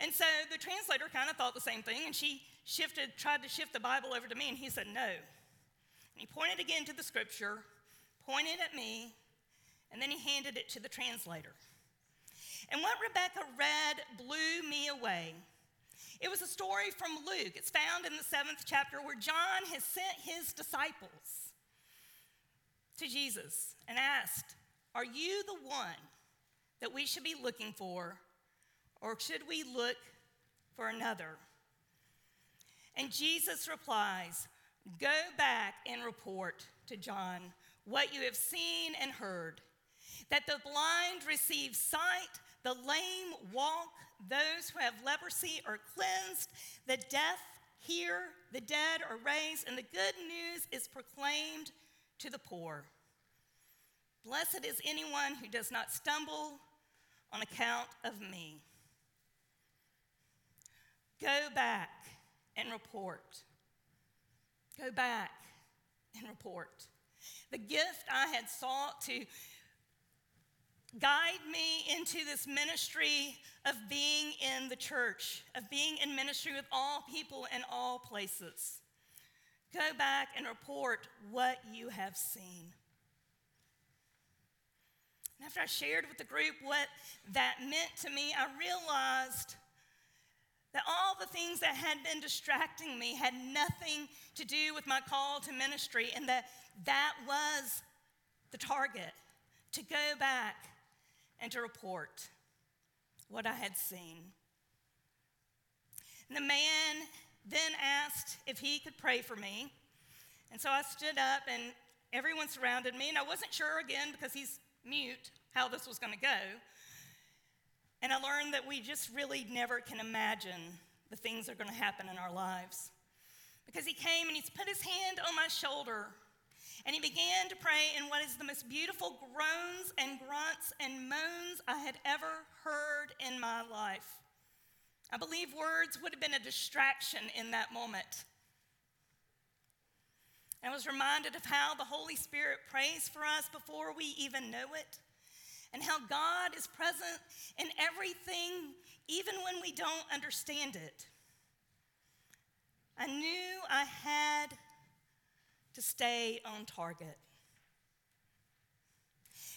And 0.00 0.12
so 0.12 0.24
the 0.50 0.58
translator 0.58 1.04
kind 1.12 1.30
of 1.30 1.36
thought 1.36 1.54
the 1.54 1.60
same 1.60 1.82
thing, 1.82 2.00
and 2.04 2.14
she 2.14 2.42
shifted, 2.64 3.12
tried 3.16 3.44
to 3.44 3.48
shift 3.48 3.72
the 3.72 3.78
Bible 3.78 4.08
over 4.12 4.26
to 4.26 4.34
me, 4.34 4.48
and 4.48 4.58
he 4.58 4.70
said, 4.70 4.86
No. 4.92 5.06
And 5.06 6.16
he 6.16 6.26
pointed 6.26 6.58
again 6.58 6.84
to 6.86 6.92
the 6.92 7.04
scripture, 7.04 7.60
pointed 8.26 8.60
at 8.64 8.76
me, 8.76 9.14
and 9.92 10.00
then 10.00 10.10
he 10.10 10.18
handed 10.18 10.56
it 10.56 10.68
to 10.70 10.80
the 10.80 10.88
translator. 10.88 11.54
And 12.70 12.82
what 12.82 12.96
Rebecca 13.06 13.46
read 13.58 13.96
blew 14.18 14.68
me 14.68 14.88
away. 14.88 15.34
It 16.20 16.30
was 16.30 16.42
a 16.42 16.46
story 16.46 16.90
from 16.96 17.16
Luke. 17.26 17.52
It's 17.54 17.70
found 17.70 18.06
in 18.06 18.16
the 18.16 18.24
seventh 18.24 18.64
chapter 18.64 18.98
where 18.98 19.18
John 19.18 19.64
has 19.72 19.84
sent 19.84 20.14
his 20.22 20.52
disciples 20.52 21.52
to 22.98 23.06
Jesus 23.06 23.74
and 23.88 23.98
asked, 23.98 24.56
Are 24.94 25.04
you 25.04 25.42
the 25.46 25.68
one 25.68 26.02
that 26.80 26.94
we 26.94 27.06
should 27.06 27.24
be 27.24 27.34
looking 27.42 27.72
for, 27.76 28.16
or 29.00 29.18
should 29.18 29.42
we 29.48 29.64
look 29.74 29.96
for 30.76 30.88
another? 30.88 31.36
And 32.96 33.10
Jesus 33.10 33.68
replies, 33.68 34.48
Go 35.00 35.12
back 35.36 35.74
and 35.86 36.04
report 36.04 36.66
to 36.86 36.96
John 36.96 37.52
what 37.84 38.14
you 38.14 38.22
have 38.22 38.36
seen 38.36 38.92
and 39.00 39.10
heard 39.10 39.60
that 40.30 40.46
the 40.46 40.58
blind 40.62 41.26
receive 41.28 41.76
sight, 41.76 42.00
the 42.62 42.72
lame 42.72 43.34
walk, 43.52 43.92
those 44.28 44.70
who 44.72 44.78
have 44.78 44.94
leprosy 45.04 45.60
are 45.66 45.78
cleansed, 45.94 46.50
the 46.86 46.96
deaf 47.10 47.38
hear, 47.78 48.20
the 48.52 48.60
dead 48.60 49.00
are 49.08 49.18
raised, 49.24 49.68
and 49.68 49.76
the 49.76 49.82
good 49.82 50.14
news 50.26 50.66
is 50.72 50.88
proclaimed 50.88 51.72
to 52.18 52.30
the 52.30 52.38
poor. 52.38 52.84
Blessed 54.24 54.64
is 54.64 54.80
anyone 54.84 55.34
who 55.40 55.48
does 55.48 55.70
not 55.70 55.92
stumble 55.92 56.58
on 57.32 57.42
account 57.42 57.88
of 58.04 58.20
me. 58.20 58.60
Go 61.20 61.48
back 61.54 61.90
and 62.56 62.72
report. 62.72 63.42
Go 64.78 64.90
back 64.90 65.30
and 66.16 66.28
report. 66.28 66.86
The 67.54 67.58
gift 67.58 68.06
I 68.12 68.26
had 68.34 68.50
sought 68.50 69.00
to 69.02 69.24
guide 70.98 71.38
me 71.52 71.96
into 71.96 72.24
this 72.24 72.48
ministry 72.48 73.36
of 73.64 73.76
being 73.88 74.32
in 74.56 74.68
the 74.68 74.74
church, 74.74 75.44
of 75.54 75.70
being 75.70 75.98
in 76.02 76.16
ministry 76.16 76.52
with 76.52 76.64
all 76.72 77.04
people 77.08 77.46
in 77.54 77.62
all 77.70 78.00
places. 78.00 78.80
Go 79.72 79.96
back 79.96 80.30
and 80.36 80.48
report 80.48 81.06
what 81.30 81.58
you 81.72 81.90
have 81.90 82.16
seen. 82.16 82.72
And 85.38 85.46
after 85.46 85.60
I 85.60 85.66
shared 85.66 86.06
with 86.08 86.18
the 86.18 86.24
group 86.24 86.56
what 86.60 86.88
that 87.34 87.58
meant 87.60 87.92
to 88.02 88.10
me, 88.10 88.34
I 88.36 88.48
realized 88.58 89.54
that 90.72 90.82
all 90.88 91.14
the 91.20 91.26
things 91.26 91.60
that 91.60 91.76
had 91.76 91.98
been 92.02 92.20
distracting 92.20 92.98
me 92.98 93.14
had 93.14 93.32
nothing 93.32 94.08
to 94.34 94.44
do 94.44 94.74
with 94.74 94.88
my 94.88 94.98
call 95.08 95.38
to 95.38 95.52
ministry, 95.52 96.10
and 96.16 96.28
that 96.28 96.46
that 96.84 97.12
was 97.26 97.82
the 98.50 98.58
target 98.58 99.12
to 99.72 99.82
go 99.82 100.18
back 100.18 100.56
and 101.40 101.50
to 101.52 101.60
report 101.60 102.28
what 103.28 103.46
I 103.46 103.52
had 103.52 103.76
seen. 103.76 104.32
And 106.28 106.36
the 106.36 106.42
man 106.42 107.06
then 107.46 107.72
asked 107.82 108.38
if 108.46 108.58
he 108.58 108.78
could 108.78 108.96
pray 108.96 109.20
for 109.20 109.36
me. 109.36 109.72
And 110.50 110.60
so 110.60 110.70
I 110.70 110.82
stood 110.82 111.18
up, 111.18 111.42
and 111.52 111.62
everyone 112.12 112.48
surrounded 112.48 112.94
me, 112.94 113.08
and 113.08 113.18
I 113.18 113.22
wasn't 113.22 113.52
sure 113.52 113.80
again 113.80 114.08
because 114.12 114.32
he's 114.32 114.60
mute 114.84 115.30
how 115.52 115.68
this 115.68 115.86
was 115.86 115.98
going 115.98 116.12
to 116.12 116.18
go. 116.18 116.38
And 118.02 118.12
I 118.12 118.16
learned 118.16 118.54
that 118.54 118.66
we 118.66 118.80
just 118.80 119.10
really 119.14 119.46
never 119.50 119.80
can 119.80 119.98
imagine 119.98 120.78
the 121.10 121.16
things 121.16 121.46
that 121.46 121.52
are 121.52 121.56
going 121.56 121.70
to 121.70 121.74
happen 121.74 122.06
in 122.10 122.18
our 122.18 122.32
lives. 122.32 122.90
Because 123.66 123.84
he 123.84 123.94
came 123.94 124.28
and 124.28 124.36
he's 124.36 124.50
put 124.50 124.68
his 124.68 124.82
hand 124.82 125.18
on 125.26 125.34
my 125.34 125.48
shoulder 125.48 126.06
and 126.86 126.94
he 126.94 127.00
began 127.00 127.48
to 127.48 127.56
pray 127.56 127.96
in 127.96 128.08
what 128.08 128.22
is 128.22 128.36
the 128.36 128.44
most 128.44 128.68
beautiful 128.68 129.18
groans 129.34 129.92
and 129.98 130.18
grunts 130.18 130.72
and 130.80 131.08
moans 131.08 131.62
I 131.66 131.78
had 131.78 131.96
ever 132.04 132.44
heard 132.62 133.14
in 133.26 133.40
my 133.40 133.62
life. 133.62 134.20
I 135.12 135.16
believe 135.16 135.48
words 135.56 135.98
would 136.02 136.12
have 136.12 136.20
been 136.20 136.34
a 136.34 136.44
distraction 136.44 137.20
in 137.38 137.50
that 137.52 137.72
moment. 137.72 138.24
I 140.64 140.70
was 140.70 140.86
reminded 140.86 141.36
of 141.36 141.44
how 141.44 141.74
the 141.74 141.84
Holy 141.84 142.16
Spirit 142.16 142.58
prays 142.70 143.08
for 143.12 143.20
us 143.20 143.50
before 143.52 143.92
we 143.94 144.14
even 144.18 144.50
know 144.50 144.72
it, 144.74 144.98
and 145.74 145.82
how 145.82 145.98
God 146.08 146.56
is 146.56 146.66
present 146.66 147.20
in 147.58 147.66
everything, 147.78 148.72
even 149.06 149.34
when 149.44 149.60
we 149.60 149.72
don't 149.72 150.06
understand 150.12 150.76
it. 150.76 151.06
I 152.98 153.06
knew 153.06 153.60
I 153.68 153.84
had 153.84 154.56
to 155.74 155.82
stay 155.82 156.40
on 156.44 156.64
target. 156.64 157.18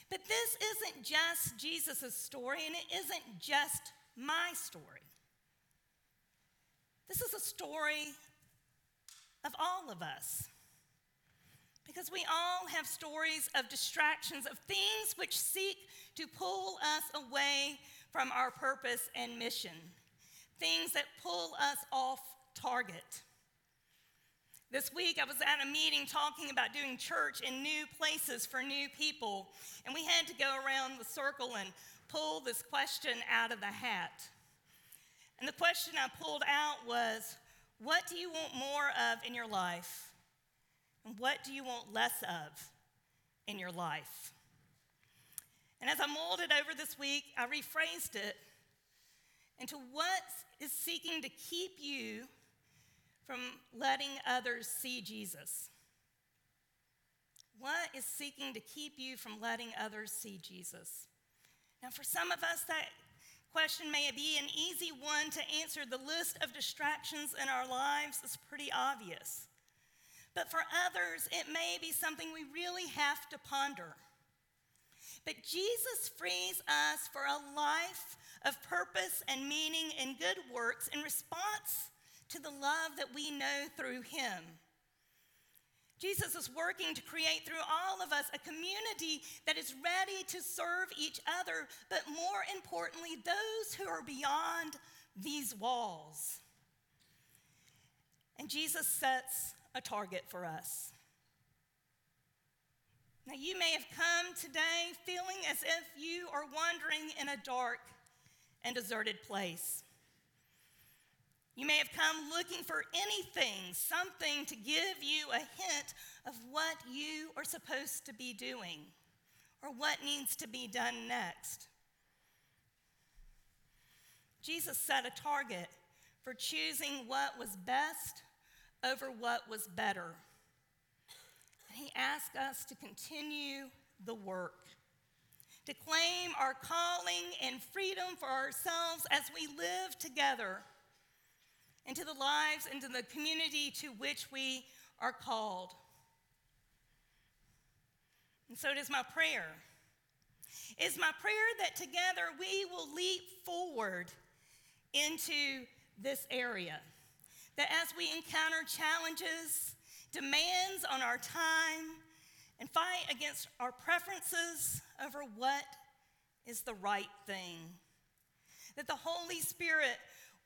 But 0.10 0.19
this 0.27 0.58
isn't 0.75 1.03
just 1.03 1.58
Jesus' 1.58 2.15
story, 2.15 2.60
and 2.65 2.75
it 2.75 2.95
isn't 2.95 3.39
just 3.39 3.91
my 4.15 4.51
story. 4.53 4.84
This 7.08 7.21
is 7.21 7.34
a 7.34 7.39
story 7.39 8.08
of 9.45 9.53
all 9.60 9.91
of 9.91 10.01
us. 10.01 10.47
Because 11.86 12.12
we 12.12 12.25
all 12.30 12.67
have 12.67 12.86
stories 12.86 13.49
of 13.56 13.69
distractions, 13.69 14.45
of 14.45 14.58
things 14.60 15.15
which 15.15 15.38
seek 15.38 15.77
to 16.15 16.27
pull 16.27 16.77
us 16.82 17.23
away 17.27 17.80
from 18.12 18.32
our 18.32 18.51
purpose 18.51 19.10
and 19.15 19.38
mission, 19.38 19.71
things 20.60 20.91
that 20.93 21.06
pull 21.23 21.53
us 21.60 21.77
off 21.91 22.19
target. 22.56 23.23
This 24.69 24.93
week, 24.93 25.17
I 25.21 25.23
was 25.23 25.38
at 25.39 25.65
a 25.65 25.71
meeting 25.71 26.06
talking 26.06 26.49
about 26.49 26.73
doing 26.73 26.97
church 26.97 27.39
in 27.39 27.63
new 27.63 27.86
places 27.97 28.45
for 28.45 28.62
new 28.62 28.89
people, 28.89 29.47
and 29.86 29.95
we 29.95 30.03
had 30.03 30.27
to 30.27 30.34
go 30.34 30.56
around 30.65 30.99
the 30.99 31.06
circle 31.06 31.51
and 31.58 31.69
pull 32.10 32.41
this 32.41 32.62
question 32.62 33.13
out 33.32 33.53
of 33.53 33.62
the 33.62 33.67
hat. 33.67 34.27
And 35.39 35.47
the 35.47 35.53
question 35.53 35.93
I 35.97 36.10
pulled 36.21 36.43
out 36.45 36.86
was 36.86 37.38
What 37.80 38.08
do 38.10 38.17
you 38.17 38.30
want 38.30 38.56
more 38.56 38.89
of 39.10 39.19
in 39.25 39.34
your 39.34 39.47
life? 39.47 40.12
And 41.06 41.17
what 41.17 41.38
do 41.45 41.53
you 41.53 41.63
want 41.63 41.93
less 41.93 42.21
of 42.23 42.62
in 43.47 43.58
your 43.58 43.71
life? 43.71 44.34
And 45.80 45.89
as 45.89 46.01
I 46.01 46.08
mulled 46.08 46.41
it 46.41 46.51
over 46.51 46.75
this 46.77 46.99
week, 46.99 47.23
I 47.38 47.45
rephrased 47.45 48.15
it 48.15 48.36
into 49.60 49.77
what 49.93 50.23
is 50.60 50.73
seeking 50.73 51.21
to 51.21 51.30
keep 51.30 51.71
you 51.80 52.23
from 53.28 53.40
letting 53.78 54.10
others 54.26 54.68
see 54.68 55.02
Jesus? 55.02 55.70
What 57.60 57.90
is 57.94 58.06
seeking 58.06 58.54
to 58.54 58.60
keep 58.62 58.94
you 58.96 59.18
from 59.18 59.42
letting 59.42 59.70
others 59.80 60.12
see 60.12 60.40
Jesus? 60.42 61.08
Now, 61.84 61.90
for 61.90 62.04
some 62.04 62.32
of 62.32 62.40
us, 62.40 62.63
that 62.68 62.88
question 63.52 63.92
may 63.92 64.10
be 64.16 64.38
an 64.40 64.48
easy 64.56 64.92
one 64.92 65.30
to 65.32 65.42
answer. 65.62 65.82
The 65.88 65.98
list 65.98 66.38
of 66.42 66.54
distractions 66.54 67.36
in 67.42 67.50
our 67.50 67.68
lives 67.68 68.22
is 68.24 68.38
pretty 68.48 68.72
obvious. 68.76 69.48
But 70.34 70.50
for 70.50 70.60
others, 70.86 71.28
it 71.32 71.52
may 71.52 71.78
be 71.82 71.92
something 71.92 72.28
we 72.32 72.46
really 72.54 72.88
have 72.96 73.28
to 73.30 73.40
ponder. 73.40 73.96
But 75.26 75.44
Jesus 75.44 76.10
frees 76.16 76.62
us 76.68 77.10
for 77.12 77.24
a 77.24 77.56
life 77.56 78.16
of 78.46 78.62
purpose 78.63 79.24
and 79.28 79.50
meaning 79.50 79.90
and 80.00 80.20
good 80.20 80.38
works 80.54 80.90
in 80.94 81.02
response 81.02 81.90
to 82.30 82.40
the 82.40 82.50
love 82.50 82.92
that 82.98 83.13
we 83.13 83.32
know 83.32 83.68
through 83.76 84.02
him. 84.02 84.44
Jesus 86.00 86.36
is 86.36 86.50
working 86.56 86.94
to 86.94 87.02
create 87.02 87.42
through 87.46 87.56
all 87.58 88.06
of 88.06 88.12
us 88.12 88.26
a 88.34 88.40
community 88.40 89.24
that 89.48 89.58
is 89.58 89.74
ready 89.84 90.24
to 90.28 90.42
serve 90.42 90.90
each 90.98 91.20
other, 91.40 91.68
but 91.90 92.02
more 92.08 92.46
importantly, 92.56 93.16
those 93.26 93.74
who 93.74 93.90
are 93.90 94.04
beyond 94.04 94.76
these 95.20 95.56
walls. 95.56 96.38
And 98.38 98.48
Jesus 98.48 98.88
sets 98.88 99.56
a 99.74 99.82
target 99.82 100.24
for 100.28 100.46
us. 100.46 100.92
Now, 103.26 103.34
you 103.38 103.58
may 103.58 103.72
have 103.72 103.86
come 103.90 104.34
today 104.40 104.94
feeling 105.06 105.44
as 105.50 105.63
if 105.63 106.02
you 106.02 106.28
are 106.32 106.44
wandering 106.44 107.12
in 107.20 107.28
a 107.30 107.44
dark 107.44 107.80
and 108.63 108.76
deserted 108.76 109.18
place. 109.28 109.84
You 111.58 111.65
may 111.65 111.78
have 111.78 111.89
come 111.91 112.30
looking 112.30 112.63
for 112.63 112.84
anything, 112.93 113.74
something 113.74 114.46
to 114.46 114.56
give 114.56 115.02
you 115.02 115.26
a 115.32 115.39
hint 115.39 115.96
of 116.28 116.36
what 116.52 116.76
you 116.88 117.32
are 117.36 117.43
supposed 117.43 118.06
to 118.06 118.13
be 118.13 118.32
doing 118.32 118.82
or 119.63 119.70
what 119.70 119.98
needs 120.06 120.36
to 120.36 120.48
be 120.48 120.67
done 120.67 121.08
next. 121.08 121.67
Jesus 124.43 124.78
set 124.78 125.08
a 125.08 125.22
target 125.22 125.67
for 126.24 126.36
choosing 126.36 127.08
what 127.08 127.32
was 127.39 127.58
best 127.65 128.22
over 128.86 129.08
what 129.08 129.50
was 129.50 129.67
better. 129.76 130.13
He 131.74 131.91
asked 131.96 132.36
us 132.36 132.65
to 132.65 132.76
continue 132.76 133.63
the 134.06 134.13
work, 134.13 134.67
to 135.65 135.74
claim 135.74 136.36
our 136.39 136.54
calling 136.54 137.34
and 137.41 137.63
freedom 137.63 138.15
for 138.20 138.30
ourselves 138.30 139.08
as 139.10 139.24
we 139.34 139.48
live 139.58 139.98
together 139.98 140.60
into 141.88 142.04
the 142.04 142.13
lives, 142.13 142.67
into 142.71 142.88
the 142.88 143.04
community 143.04 143.71
to 143.80 143.88
which 143.97 144.28
we 144.32 144.65
are 145.00 145.13
called. 145.13 145.69
And 148.50 148.58
so 148.58 148.69
it 148.69 148.78
is 148.78 148.89
my 148.89 149.04
prayer. 149.13 149.45
It's 150.78 150.97
my 150.97 151.12
prayer 151.21 151.34
that 151.60 151.76
together 151.76 152.34
we 152.39 152.65
will 152.65 152.93
leap 152.93 153.21
forward 153.45 154.12
into 154.93 155.65
this 156.02 156.28
area. 156.30 156.80
That 157.56 157.69
as 157.82 157.93
we 157.97 158.06
encounter 158.15 158.63
challenges, 158.67 159.76
demands 160.12 160.86
on 160.91 161.02
our 161.02 161.17
time, 161.17 161.97
and 162.60 162.69
fight 162.69 163.06
against 163.12 163.47
our 163.60 163.71
preferences 163.71 164.82
over 165.06 165.19
what 165.36 165.63
is 166.45 166.62
the 166.62 166.73
right 166.76 167.10
thing, 167.26 167.60
that 168.76 168.88
the 168.88 168.95
Holy 168.95 169.41
Spirit 169.41 169.97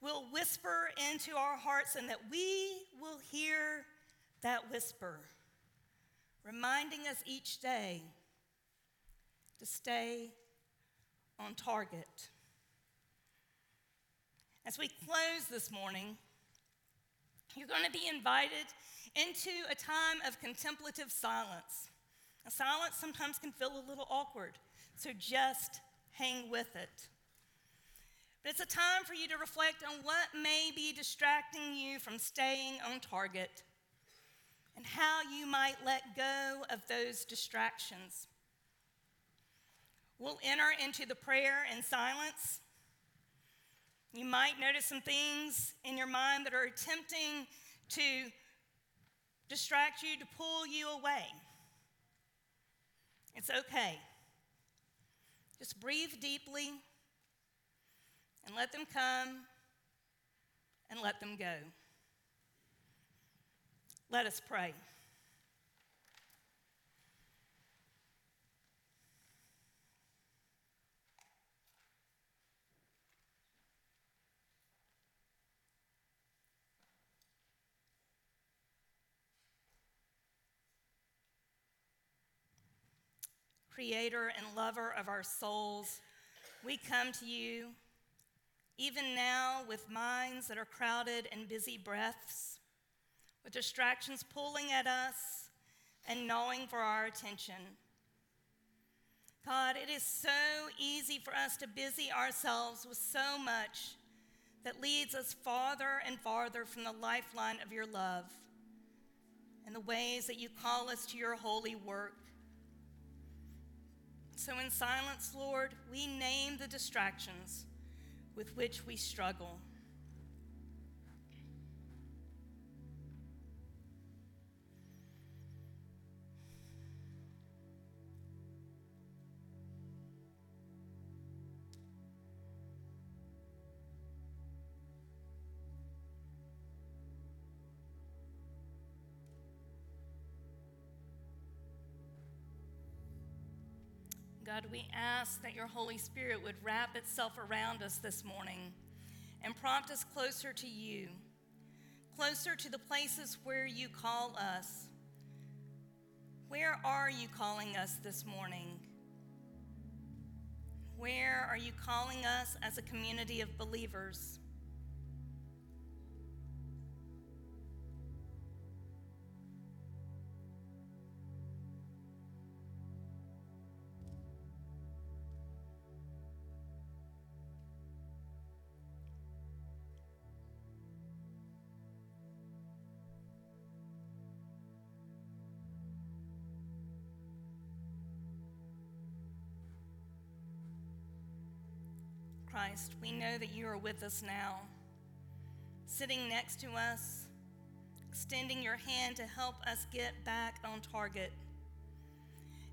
will 0.02 0.26
whisper 0.32 0.90
into 1.12 1.38
our 1.38 1.56
hearts 1.56 1.96
and 1.96 2.10
that 2.10 2.20
we 2.30 2.72
will 3.00 3.20
hear 3.32 3.86
that 4.42 4.72
whisper, 4.72 5.20
reminding 6.46 7.02
us 7.02 7.18
each 7.26 7.60
day 7.60 8.02
to 9.60 9.66
stay 9.66 10.32
on 11.40 11.54
target. 11.54 12.30
As 14.66 14.78
we 14.78 14.90
close 15.06 15.46
this 15.50 15.72
morning, 15.72 16.18
you're 17.56 17.68
going 17.68 17.86
to 17.86 17.92
be 17.92 18.08
invited 18.14 18.66
into 19.16 19.52
a 19.70 19.76
time 19.76 20.18
of 20.28 20.40
contemplative 20.40 21.12
silence. 21.12 21.90
A 22.48 22.52
silence 22.52 22.96
sometimes 22.96 23.38
can 23.38 23.52
feel 23.52 23.72
a 23.72 23.90
little 23.90 24.08
awkward, 24.10 24.54
so 24.96 25.12
just 25.18 25.80
hang 26.14 26.50
with 26.50 26.76
it. 26.76 27.08
But 28.44 28.52
it's 28.52 28.60
a 28.60 28.66
time 28.66 29.04
for 29.06 29.14
you 29.14 29.28
to 29.28 29.38
reflect 29.38 29.84
on 29.88 30.04
what 30.04 30.30
may 30.42 30.72
be 30.76 30.94
distracting 30.94 31.76
you 31.76 32.00
from 32.00 32.18
staying 32.18 32.76
on 32.92 33.00
target. 33.00 33.64
and 34.76 34.86
how 34.86 35.20
you 35.38 35.46
might 35.46 35.76
let 35.86 36.16
go 36.16 36.64
of 36.70 36.82
those 36.88 37.26
distractions. 37.26 38.28
We'll 40.18 40.40
enter 40.44 40.70
into 40.84 41.06
the 41.06 41.16
prayer 41.16 41.66
in 41.76 41.84
silence. 41.84 42.60
You 44.14 44.26
might 44.26 44.54
notice 44.60 44.86
some 44.86 45.02
things 45.02 45.74
in 45.84 45.98
your 45.98 46.08
mind 46.08 46.46
that 46.46 46.54
are 46.54 46.64
attempting 46.64 47.48
to 47.90 48.02
distract 49.50 50.04
you, 50.04 50.18
to 50.20 50.26
pull 50.38 50.66
you 50.66 50.90
away. 50.90 51.26
It's 53.36 53.50
okay. 53.50 54.00
Just 55.60 55.80
breathe 55.80 56.14
deeply 56.20 56.72
and 58.46 58.56
let 58.56 58.72
them 58.72 58.84
come 58.94 59.42
and 60.90 61.00
let 61.02 61.20
them 61.20 61.36
go. 61.38 61.54
Let 64.10 64.26
us 64.26 64.42
pray. 64.46 64.74
Creator 83.74 84.34
and 84.38 84.46
lover 84.56 84.94
of 85.00 85.08
our 85.08 85.24
souls, 85.24 86.02
we 86.64 86.78
come 86.78 87.12
to 87.14 87.26
you 87.26 87.70
even 88.82 89.14
now 89.14 89.62
with 89.68 89.92
minds 89.92 90.48
that 90.48 90.58
are 90.58 90.66
crowded 90.66 91.28
and 91.32 91.48
busy 91.48 91.78
breaths, 91.78 92.60
with 93.44 93.54
distractions 93.54 94.24
pulling 94.24 94.72
at 94.72 94.88
us 94.88 95.50
and 96.08 96.26
gnawing 96.26 96.66
for 96.68 96.80
our 96.80 97.06
attention. 97.06 97.78
God, 99.46 99.76
it 99.76 99.92
is 99.92 100.02
so 100.02 100.30
easy 100.80 101.20
for 101.24 101.34
us 101.36 101.58
to 101.58 101.68
busy 101.68 102.10
ourselves 102.12 102.88
with 102.88 102.98
so 102.98 103.38
much 103.38 103.96
that 104.64 104.82
leads 104.82 105.14
us 105.14 105.34
farther 105.34 106.02
and 106.06 106.20
farther 106.20 106.66
from 106.66 106.84
the 106.84 106.92
lifeline 106.92 107.58
of 107.64 107.72
your 107.72 107.86
love 107.86 108.26
and 109.68 109.76
the 109.76 109.80
ways 109.82 110.26
that 110.26 110.40
you 110.40 110.50
call 110.62 110.90
us 110.90 111.06
to 111.08 111.18
your 111.18 111.36
holy 111.36 111.76
work. 111.76 112.18
So, 114.36 114.58
in 114.58 114.72
silence, 114.72 115.34
Lord, 115.38 115.76
we 115.92 116.08
name 116.08 116.58
the 116.58 116.68
distractions 116.68 117.66
with 118.36 118.56
which 118.56 118.86
we 118.86 118.96
struggle. 118.96 119.60
God, 144.54 144.66
we 144.70 144.86
ask 144.94 145.42
that 145.44 145.56
your 145.56 145.68
Holy 145.68 145.98
Spirit 145.98 146.44
would 146.44 146.56
wrap 146.62 146.98
itself 146.98 147.32
around 147.38 147.82
us 147.82 148.00
this 148.00 148.26
morning 148.26 148.74
and 149.42 149.56
prompt 149.56 149.90
us 149.90 150.04
closer 150.14 150.52
to 150.52 150.68
you, 150.68 151.08
closer 152.18 152.54
to 152.58 152.70
the 152.70 152.78
places 152.78 153.38
where 153.46 153.66
you 153.66 153.88
call 153.88 154.36
us. 154.38 154.88
Where 156.50 156.82
are 156.84 157.10
you 157.10 157.30
calling 157.30 157.78
us 157.78 157.96
this 158.04 158.26
morning? 158.26 158.78
Where 160.98 161.48
are 161.50 161.56
you 161.56 161.72
calling 161.86 162.26
us 162.26 162.58
as 162.62 162.78
a 162.78 162.82
community 162.82 163.40
of 163.40 163.58
believers? 163.58 164.41
Christ, 192.72 192.94
we 193.02 193.12
know 193.12 193.38
that 193.38 193.54
you 193.54 193.68
are 193.68 193.78
with 193.78 194.02
us 194.02 194.24
now, 194.26 194.62
sitting 195.88 196.30
next 196.30 196.62
to 196.62 196.68
us, 196.72 197.26
extending 198.10 198.64
your 198.64 198.78
hand 198.78 199.18
to 199.18 199.24
help 199.24 199.56
us 199.68 199.86
get 199.92 200.14
back 200.24 200.56
on 200.64 200.80
target. 200.80 201.34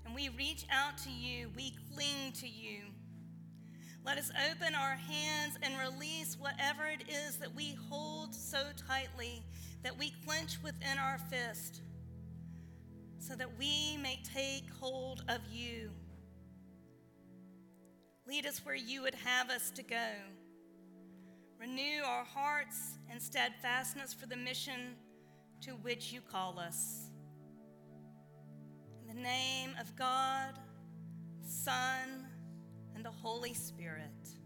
And 0.05 0.15
we 0.15 0.29
reach 0.29 0.65
out 0.71 0.97
to 0.99 1.11
you, 1.11 1.49
we 1.53 1.73
cling 1.93 2.31
to 2.39 2.47
you. 2.47 2.83
Let 4.05 4.17
us 4.17 4.31
open 4.49 4.73
our 4.73 4.95
hands 4.95 5.57
and 5.61 5.73
release 5.77 6.37
whatever 6.39 6.85
it 6.85 7.03
is 7.09 7.35
that 7.37 7.53
we 7.53 7.77
hold 7.89 8.33
so 8.33 8.67
tightly 8.87 9.43
that 9.83 9.97
we 9.97 10.13
clench 10.25 10.59
within 10.63 10.97
our 10.97 11.17
fist, 11.29 11.81
so 13.19 13.35
that 13.35 13.49
we 13.59 13.97
may 13.97 14.21
take 14.23 14.63
hold 14.79 15.23
of 15.27 15.41
you. 15.51 15.89
Lead 18.29 18.45
us 18.45 18.63
where 18.63 18.75
you 18.75 19.01
would 19.01 19.15
have 19.15 19.49
us 19.49 19.71
to 19.71 19.81
go. 19.81 20.11
Renew 21.59 22.03
our 22.05 22.23
hearts 22.23 22.99
and 23.09 23.19
steadfastness 23.19 24.13
for 24.13 24.27
the 24.27 24.35
mission 24.35 24.93
to 25.61 25.71
which 25.71 26.13
you 26.13 26.21
call 26.21 26.59
us. 26.59 27.09
In 29.01 29.07
the 29.07 29.19
name 29.19 29.71
of 29.81 29.95
God, 29.95 30.59
Son, 31.41 32.27
and 32.93 33.03
the 33.03 33.09
Holy 33.09 33.55
Spirit. 33.55 34.38